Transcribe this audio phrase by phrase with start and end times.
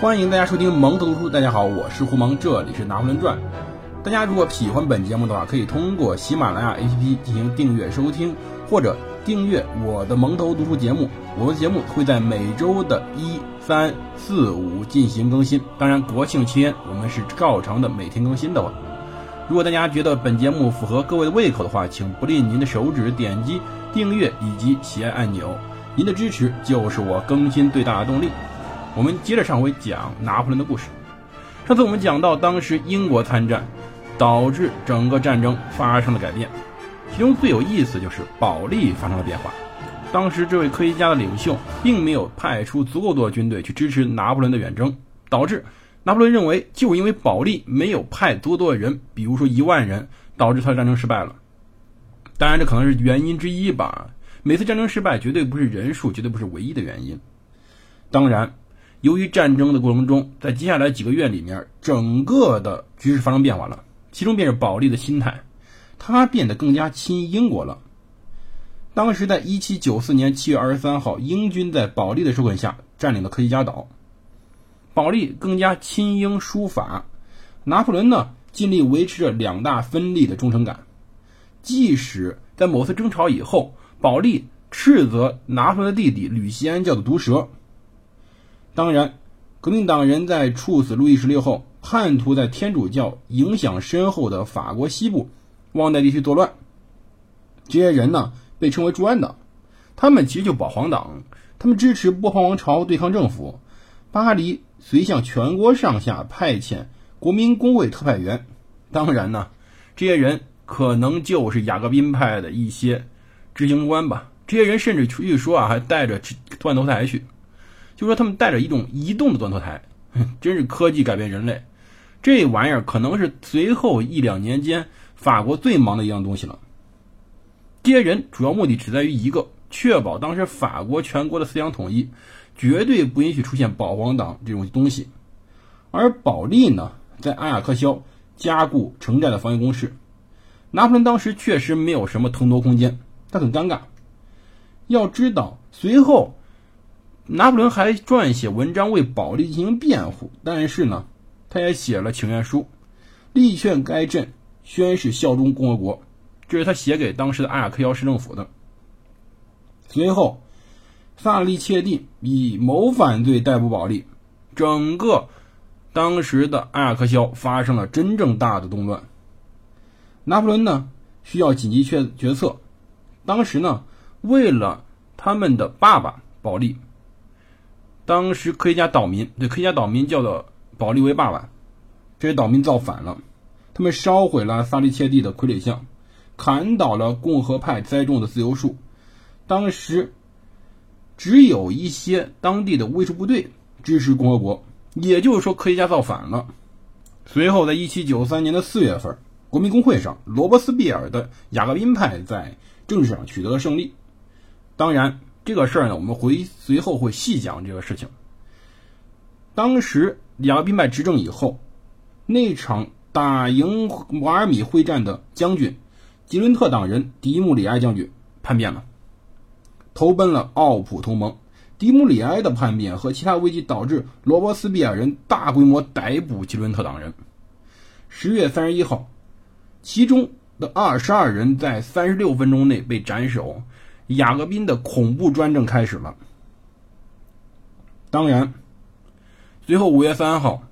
[0.00, 1.28] 欢迎大家收听蒙头读书。
[1.28, 3.36] 大家好，我是胡蒙，这里是拿破仑传。
[4.04, 8.32] 大家如果喜欢本节目的话，可以通过喜马拉雅 APP 进行订阅收听，
[8.70, 11.08] 或者订阅我的蒙头读书节目。
[11.36, 15.60] 我的节目会在每周的一、三、四、五进行更新。
[15.80, 18.70] 当然，国庆期间我们是照常的每天更新的话。
[19.48, 23.60] 如果大家觉得本节目符合各位的胃口的话，请不吝您的手指点击
[23.92, 25.58] 订阅以及喜爱按钮。
[25.96, 28.28] 您的支持就是我更新最大的动力。
[28.98, 30.88] 我们接着上回讲拿破仑的故事。
[31.68, 33.64] 上次我们讲到，当时英国参战，
[34.18, 36.48] 导致整个战争发生了改变。
[37.12, 39.54] 其中最有意思就是保利发生了变化。
[40.10, 44.96] 当时这位科学家的领袖并没有派出足够多的军队去支持拿破仑的远征，
[45.28, 45.64] 导致
[46.02, 51.36] 拿破仑认为，就因为保利没有派足够多的人，比如说一万人，导致他的战争失败了。
[52.36, 54.10] 当然，这可能是原因之一吧。
[54.42, 57.16] 每次战争失败绝对不是人数，绝对不是唯一的原因。
[58.10, 58.54] 当然。
[59.00, 63.84] 由于战争的过程中，在接下来几个月里面，整个的局势发生变化了。
[64.10, 65.42] 其中便是保利的心态，
[65.98, 67.78] 他变得更加亲英国了。
[68.94, 73.86] 当时，在一七九四年七月二十三号，英军在保利的授权下占领了科西嘉岛。
[74.94, 77.04] 保利更加亲英疏法，
[77.62, 80.80] 拿破仑呢，尽力维持着两大分立的忠诚感。
[81.62, 87.48] 即使在某次争吵以后，保利斥责拿破仑的弟弟吕西安叫做毒蛇。
[88.78, 89.14] 当然，
[89.60, 95.30] 革命党人在处死路易十六后，叛徒在天主教影响深厚的法国西部
[95.72, 96.52] 旺代地区作乱。
[97.66, 99.34] 这些人呢，被称为朱安党，
[99.96, 101.24] 他们其实就保皇党，
[101.58, 103.58] 他们支持波旁王朝对抗政府。
[104.12, 106.84] 巴黎遂向全国上下派遣
[107.18, 108.46] 国民工会特派员。
[108.92, 109.48] 当然呢，
[109.96, 113.06] 这些人可能就是雅各宾派的一些
[113.56, 114.30] 执行官吧。
[114.46, 116.20] 这些人甚至据说啊，还带着
[116.60, 117.24] 断头台去。
[117.98, 119.82] 就说他们带着一种移动的断头台，
[120.40, 121.64] 真是科技改变人类。
[122.22, 124.86] 这玩意儿可能是随后一两年间
[125.16, 126.60] 法国最忙的一样东西了。
[127.82, 132.08] 这些人主要目的只在于一个，确保当时法国全国的思想统一，
[132.56, 135.08] 绝对不允许出现保皇党这种东西。
[135.90, 138.04] 而保利呢，在阿雅克肖
[138.36, 139.96] 加固城寨的防御工事。
[140.70, 143.00] 拿破仑当时确实没有什么腾挪空间，
[143.32, 143.80] 他很尴尬。
[144.86, 146.37] 要知道，随后。
[147.30, 151.04] 拿破仑还撰写文章为保利进行辩护，但是呢，
[151.50, 152.66] 他也写了请愿书，
[153.34, 154.32] 力劝该镇
[154.64, 156.02] 宣誓效忠共和国。
[156.48, 158.48] 这是他写给当时的阿尔克肖市政府的。
[159.88, 160.40] 随后，
[161.18, 164.06] 萨利切蒂以谋反罪逮捕保利，
[164.54, 165.28] 整个
[165.92, 169.02] 当时的阿尔克肖发生了真正大的动乱。
[170.24, 170.88] 拿破仑呢，
[171.24, 172.56] 需要紧急决决策。
[173.26, 173.84] 当时呢，
[174.22, 174.82] 为了
[175.18, 176.76] 他们的爸爸保利。
[178.08, 180.46] 当时科学家岛民对科学家岛民叫做
[180.78, 181.50] 保利维爸爸，
[182.18, 183.18] 这些岛民造反了，
[183.74, 185.84] 他们烧毁了萨利切蒂的傀儡像，
[186.38, 188.76] 砍倒了共和派栽种的自由树。
[189.46, 190.14] 当时
[191.18, 193.50] 只有一些当地的卫戍部队
[193.82, 194.64] 支持共和国，
[194.94, 196.46] 也就是说科学家造反了。
[197.26, 199.18] 随后，在一七九三年的四月份，
[199.50, 203.92] 国民公会上，罗伯斯庇尔的雅各宾派在政治上取得了胜利。
[204.78, 205.20] 当然。
[205.48, 208.10] 这个事儿呢，我们回随后会细讲这个事情。
[209.54, 211.58] 当时雅各宾派执政以后，
[212.26, 213.88] 那场打赢
[214.20, 215.78] 瓦尔米会战的将军
[216.26, 218.84] 吉伦特党人迪穆里埃将军叛变了，
[219.94, 221.38] 投奔了奥普同盟。
[221.78, 227.14] 迪穆里埃的叛变和其他危机导致罗伯斯庇尔人大规模逮捕吉伦特党人。
[228.10, 229.08] 十月三十一号，
[229.80, 230.28] 其中
[230.60, 233.62] 的二十二人在三十六分钟内被斩首。
[234.08, 236.14] 雅各宾的恐怖专政开始了。
[238.10, 238.54] 当然，
[239.66, 240.62] 随后五月三号，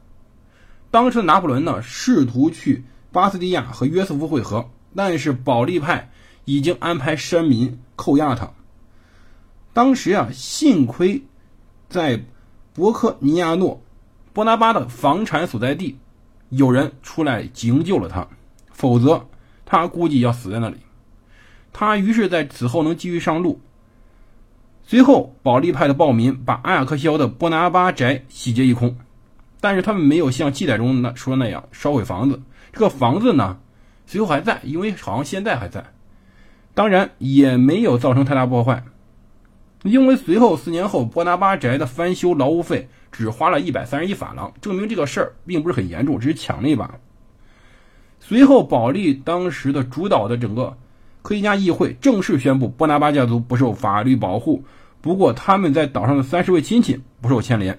[0.91, 6.11] 当时的拿破仑呢试图去巴斯蒂亚和约瑟夫会合，但是保利派
[6.47, 8.51] 已经安排山民扣押他。
[9.75, 11.23] 当时啊，幸亏
[11.91, 12.25] 在
[12.73, 13.83] 博科尼亚诺
[14.33, 15.99] 波拿巴的房产所在地
[16.49, 18.27] 有人出来营救了他，
[18.71, 19.27] 否则
[19.67, 20.79] 他估计要死在那里。
[21.79, 23.61] 他于是，在此后能继续上路。
[24.83, 28.97] 随后，保利派的暴民把阿雅克肖的波拿巴宅洗劫一空，
[29.61, 32.41] 但是他们没有像记载中那说那样烧毁房子。
[32.73, 33.59] 这个房子呢，
[34.07, 35.85] 随后还在，因为好像现在还在。
[36.73, 38.83] 当然，也没有造成太大破坏，
[39.83, 46.95] 因为随后四年后，波拿巴宅的翻修劳务费只花了一百三十一法郎，证明这个事儿并不是很严重，只是抢了一把。
[48.19, 50.75] 随后，保利当时的主导的整个。
[51.27, 54.65] 科学家议会正式宣布，波拿巴家族不受法律保护。
[55.01, 57.77] 不过，他们在岛上的三十位亲戚不受牵连。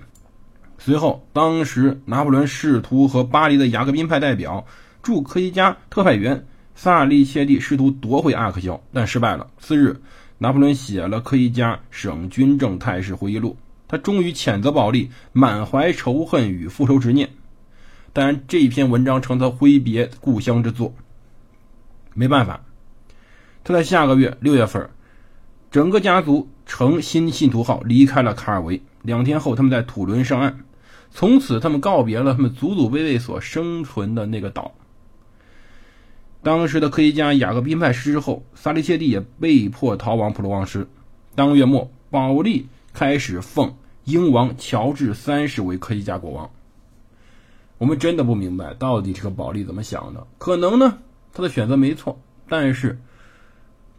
[0.77, 4.65] 随后，当时拿破仑试图和巴黎的雅各宾派代表
[5.01, 6.45] 驻科西嘉特派员
[6.75, 9.47] 萨利切蒂试图夺回阿克肖，但失败了。
[9.59, 9.95] 次日，
[10.37, 13.55] 拿破仑写了科西嘉省军政态势回忆录，
[13.87, 17.29] 他终于谴责保利，满怀仇恨与复仇执念。
[18.11, 20.93] 当然，这篇文章成他挥别故乡之作。
[22.13, 22.59] 没办法，
[23.67, 24.89] 他在下个月六月份，
[25.69, 28.81] 整个家族乘新信徒号离开了卡尔维。
[29.01, 30.63] 两天后，他们在土伦上岸。
[31.11, 34.73] 从此，他们告别了他们祖祖辈辈所生存的那个岛。
[36.41, 40.87] 当时的科学家雅各宾派失之后，萨利切蒂也被迫逃往普罗旺斯。
[41.35, 43.75] 当月末，保利开始奉
[44.05, 46.49] 英王乔治三世为科学家国王。
[47.77, 50.25] 我们真的不明白，到底这个保利怎么想的？
[50.37, 50.99] 可能呢，
[51.33, 52.17] 他的选择没错，
[52.47, 52.97] 但是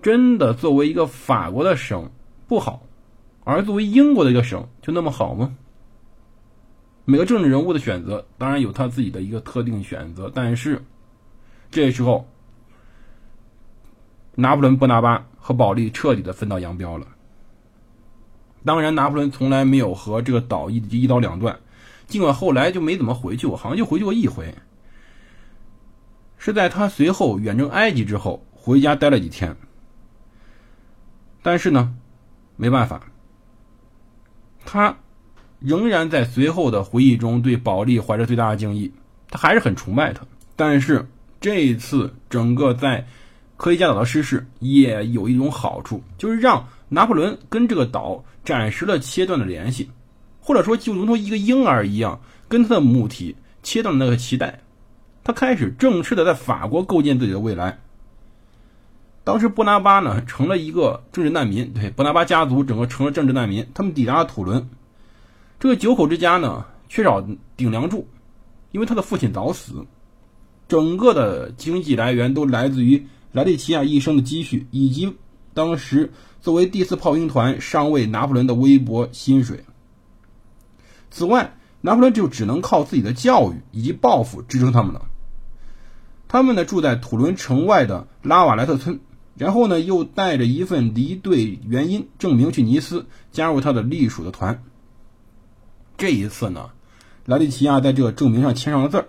[0.00, 2.10] 真的作为一个法国的省
[2.46, 2.82] 不好，
[3.44, 5.56] 而作为英国的一个省就那么好吗？
[7.04, 10.84] 每个政治人物的选择当然有他自己的一个特定选择，但是
[11.70, 12.28] 这时候，
[14.34, 17.06] 拿破仑·波拿巴和保利彻底的分道扬镳了。
[18.64, 21.58] 当然，拿破仑从来没有和这个岛一一刀两断，
[22.06, 24.54] 尽管后来就没怎么回去过，好像就回去过一回，
[26.36, 29.56] 是在他随后远征埃及之后回家待了几天。
[31.42, 31.94] 但是呢，
[32.56, 33.02] 没办法，
[34.64, 34.96] 他。
[35.60, 38.88] 仍然在随后的回忆中对保利怀着最大的敬意，
[39.28, 40.24] 他还是很崇拜他。
[40.54, 41.04] 但是
[41.40, 43.04] 这一次整个在
[43.56, 49.90] 科西嘉岛的失事也有一种好处，就是让拿破仑跟这个岛暂时的切断了联系，
[50.40, 54.60] 或者说就如同一个婴儿一样，跟他的母体切断了那个脐带。
[55.24, 57.76] 他开始正式的在法国构建自己的未来。
[59.28, 64.70] 当时波拿巴呢成了一个政治难民，对波拿巴家族整个成了政治难民，他们抵达了土伦。
[65.60, 67.22] 这个九口之家呢，缺少
[67.54, 68.08] 顶梁柱，
[68.70, 69.84] 因为他的父亲早死，
[70.66, 75.14] 整个的经济来源都来自于莱利奇亚一生的积蓄，以及
[75.52, 76.10] 当时
[76.40, 79.62] 作为第四炮兵团上尉拿破仑的微薄薪水。
[81.10, 85.02] 此外，拿破仑就只能靠自己的教育以及抱负支撑他们了。
[86.28, 89.00] 他们呢住在土伦城外的拉瓦莱特村，
[89.38, 94.62] 然后呢又带着一份离队原因证明去尼斯加入他的隶属的团。
[95.96, 96.70] 这一次呢，
[97.24, 99.08] 莱利奇亚在这个证明上签上了字儿。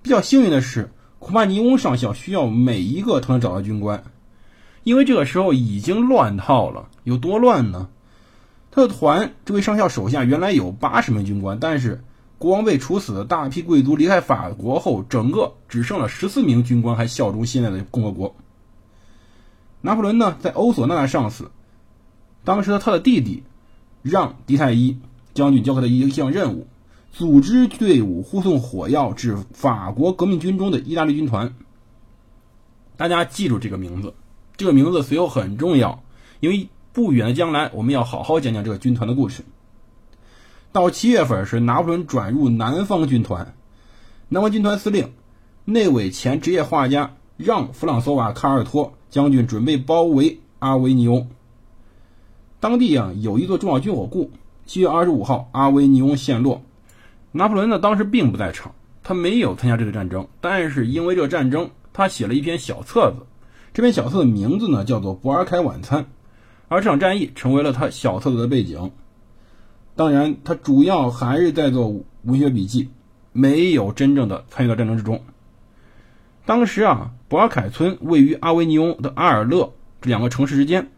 [0.00, 4.04] 比较幸运的是，库帕尼翁上校需要每一个都能找到军官，
[4.84, 6.88] 因为这个时候已经乱套了。
[7.04, 7.88] 有多乱呢？
[8.70, 12.04] 他的团这位上校手下原来有八十名军官，但是
[12.36, 18.36] 国王被处死，大批贵族离开法国后，整个只剩了十四名军官还效忠现在的共和国。
[19.80, 21.50] 拿破仑呢，在欧索纳上司，
[22.44, 23.42] 当时的他的弟弟
[24.02, 24.98] 让迪泰伊。
[25.34, 26.66] 将军交给他一项任务：
[27.12, 31.54] 组织队伍护送火药至法国革命军中的意大利军团。
[32.96, 34.14] 大家记住这个名字，
[34.56, 36.02] 这个名字随后很重要，
[36.40, 39.44] 因为不远的将来我们要好好讲讲这个军团的故事。
[40.72, 43.54] 到七月份时，拿破仑转入南方军团，
[44.28, 45.12] 南方军团司令、
[45.66, 51.28] 内委前职业画家让·弗朗索瓦·卡尔托将军准备包围阿维尼翁。
[52.58, 54.30] 当地啊有一座重要军火库。
[54.66, 56.60] 七月二十五号，阿维尼翁陷落。
[57.32, 60.26] 拿破仑呢，当时并不在场，他没有参加这个战争。
[60.42, 63.24] 但是因为这个战争，他写了一篇小册子。
[63.72, 66.02] 这篇小册的名字呢，叫做《博尔凯晚餐》，
[66.66, 68.90] 而这场战役成为了他小册子的背景。
[69.94, 72.88] 当然，他主要还是在做文学笔记，
[73.32, 75.22] 没有真正的参与到战争之中。
[76.48, 80.88] 当时啊，博尔凯村位于阿维尼翁的阿尔勒这两个城市之间。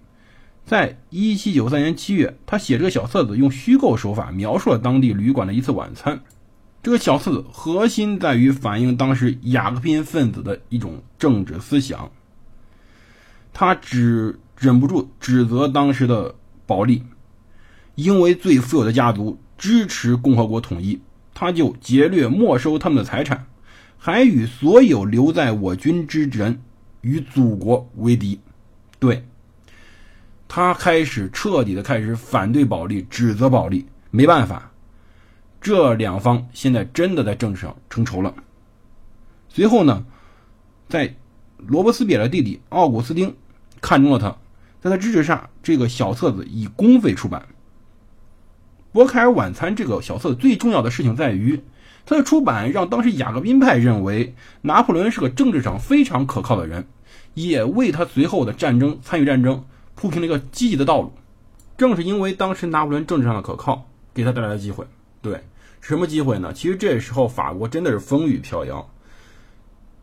[0.65, 6.21] 在一七九三年七月，他写这个小册子，用虚构手法描述了当地旅馆的一次晚餐。
[6.85, 12.13] 这个小册子核心在于反映当时雅各宾分子的一种政治思想。
[13.53, 16.33] 他只忍不住指责当时的
[16.65, 17.03] 保利，
[17.97, 21.01] 因为最富有的家族支持共和国统一，
[21.35, 23.49] 他就劫掠没收他们的财产，
[24.03, 26.61] 还与所有留在我军之人
[27.03, 28.41] 与祖国为敌。
[28.99, 29.25] 对。
[30.49, 33.87] 他开始彻底的开始反对保利，指责保利。
[34.11, 34.73] 没办法，
[35.61, 38.35] 这两方现在真的在政治上成仇了。
[39.49, 40.05] 随后呢，
[40.89, 41.15] 在
[41.59, 43.37] 罗伯斯比尔的弟弟奥古斯丁
[43.81, 44.37] 看中了他，
[44.81, 47.47] 在他支持下，这个小册子以公费出版。
[48.91, 51.63] 博凯尔晚餐这个小册子最重要的事情在于，
[52.07, 56.87] 它的出版让当时雅各宾派认为拿破仑是个政治上非常可靠的人，
[57.35, 59.65] 也为他随后的战争参与战争。
[59.95, 61.13] 铺平了一个积极的道路，
[61.77, 64.87] 正是因为当时拿破仑政治上的可靠，给他带来了机会。
[65.21, 65.45] 对，
[65.83, 66.55] 什么机会呢？
[66.55, 68.89] 其实这时候法国真的是风雨飘摇。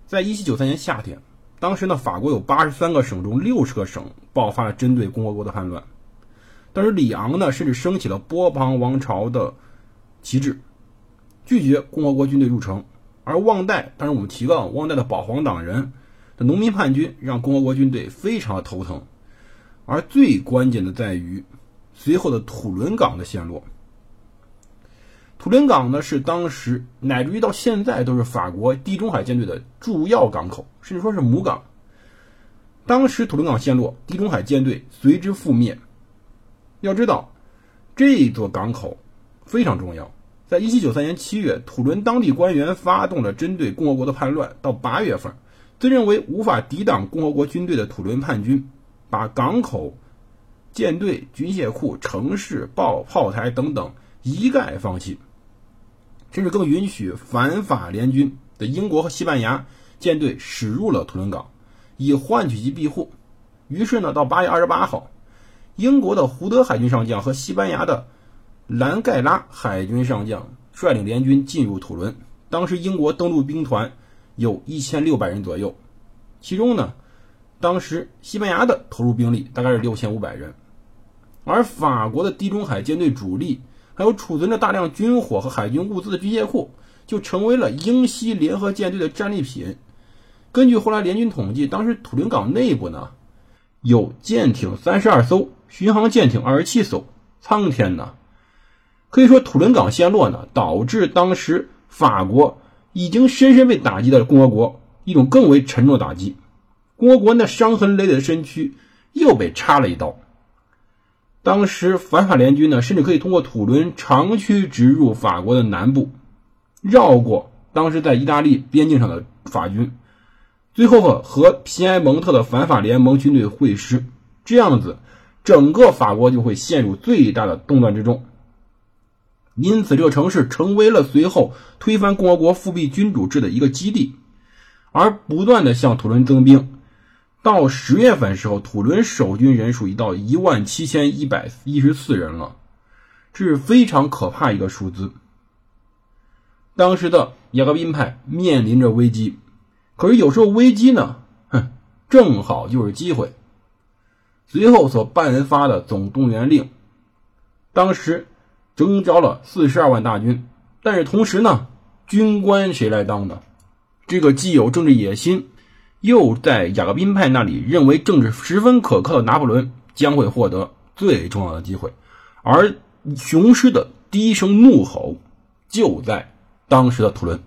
[0.06, 1.20] 在一七九三年夏天，
[1.60, 5.84] 当时呢，法国有八十三个省中六十个省爆发了针对共和国的叛乱。
[6.74, 9.56] 当时里昂呢，甚至升起了波旁王朝的
[10.22, 10.60] 旗帜，
[11.48, 12.86] 拒绝共和国军队入城。
[13.24, 15.92] 而旺代，当然我们提到旺代的保皇党人
[16.38, 19.04] 的农民叛军，让共和国军队非常的头疼。
[19.86, 21.44] 而最关键的在于，
[21.94, 23.64] 随后的土伦港的陷落。
[25.40, 31.64] 土伦港呢，是当时乃至于到现在都是法国地中海舰队的主要港口，甚至说是母港。
[32.86, 35.78] 当时土伦港陷落，地中海舰队随之覆灭。
[36.82, 37.32] 要知道，
[37.96, 38.98] 这座港口
[39.46, 40.12] 非常重要。
[40.48, 44.56] 在一七九三年七月，土伦当地官员发动了针对共和国的叛乱。
[44.62, 45.34] 到八月份，
[45.78, 48.70] 自认为无法抵挡共和国军队的土伦叛军，
[49.10, 49.98] 把港口、
[50.72, 53.92] 舰队、军械库、城市、炮炮台等等
[54.24, 55.20] 一概放弃，
[56.32, 59.66] 甚至更允许反法联军的英国和西班牙
[60.00, 61.50] 舰队驶入了土伦港，
[61.98, 63.12] 以换取其庇护。
[63.68, 65.12] 于是呢，到八月二十八号，
[65.76, 68.08] 英国的胡德海军上将和西班牙的。
[68.68, 72.14] 兰盖拉海军上将率领联军进入土伦，
[72.50, 73.94] 当时英国登陆兵团
[74.36, 75.74] 有一千六百人左右，
[76.42, 76.94] 其中呢，
[77.62, 80.54] 当时西班牙的投入兵力大概是六千五百人，
[81.46, 83.62] 而法国的地中海舰队主力，
[83.94, 86.72] 还有储存着大量军火和海军物资的军械库，
[87.06, 89.78] 就成为了英西联合舰队的战利品。
[90.52, 93.12] 根据后来联军统计，当时土伦港内部呢，
[93.82, 97.06] 有舰艇三十二艘，巡航舰艇二十七艘，
[97.40, 98.16] 苍天呐！
[99.10, 102.60] 可以说，土伦港陷落呢，导致当时法国
[102.94, 106.36] 已经深深被打击的共和国一种更为沉重的打击。
[106.98, 108.74] 共和国那伤痕累累的身躯
[109.14, 110.18] 又被插了一刀。
[111.44, 116.10] 当时反法联军呢，甚至可以通过土伦长驱直入法国的南部，
[116.82, 119.94] 绕过当时在意大利边境上的法军，
[120.74, 124.04] 最后和皮埃蒙特的反法联盟军队会师。
[124.44, 124.98] 这样子，
[125.46, 128.26] 整个法国就会陷入最大的动乱之中。
[129.58, 134.16] 因此，这个城市成为了随后推翻共和国复辟君主制的一个基地，
[134.92, 136.80] 而不断的向土伦增兵。
[137.42, 142.56] 到十月份时候，土伦守军人数已到一万七千一百一十四人了，
[143.34, 145.12] 这是非常可怕一个数字。
[146.76, 149.40] 当时的雅各宾派面临着危机，
[149.96, 151.72] 可是有时候危机呢，哼，
[152.10, 153.34] 正好就是机会。
[154.46, 156.70] 随后所颁发的总动员令，
[157.74, 158.28] 当时。
[158.78, 160.48] 征召了四十二万大军，
[160.84, 161.66] 但是同时呢，
[162.06, 163.40] 军官谁来当呢？
[164.06, 165.48] 这个既有政治野心，
[166.00, 171.92] 又在雅各宾派那里认为政治十分可靠的拿破仑将会获得最重要的机会，
[172.44, 172.76] 而
[173.16, 175.16] 雄狮的第一声怒吼
[175.68, 176.32] 就在
[176.68, 177.42] 当时的土伦。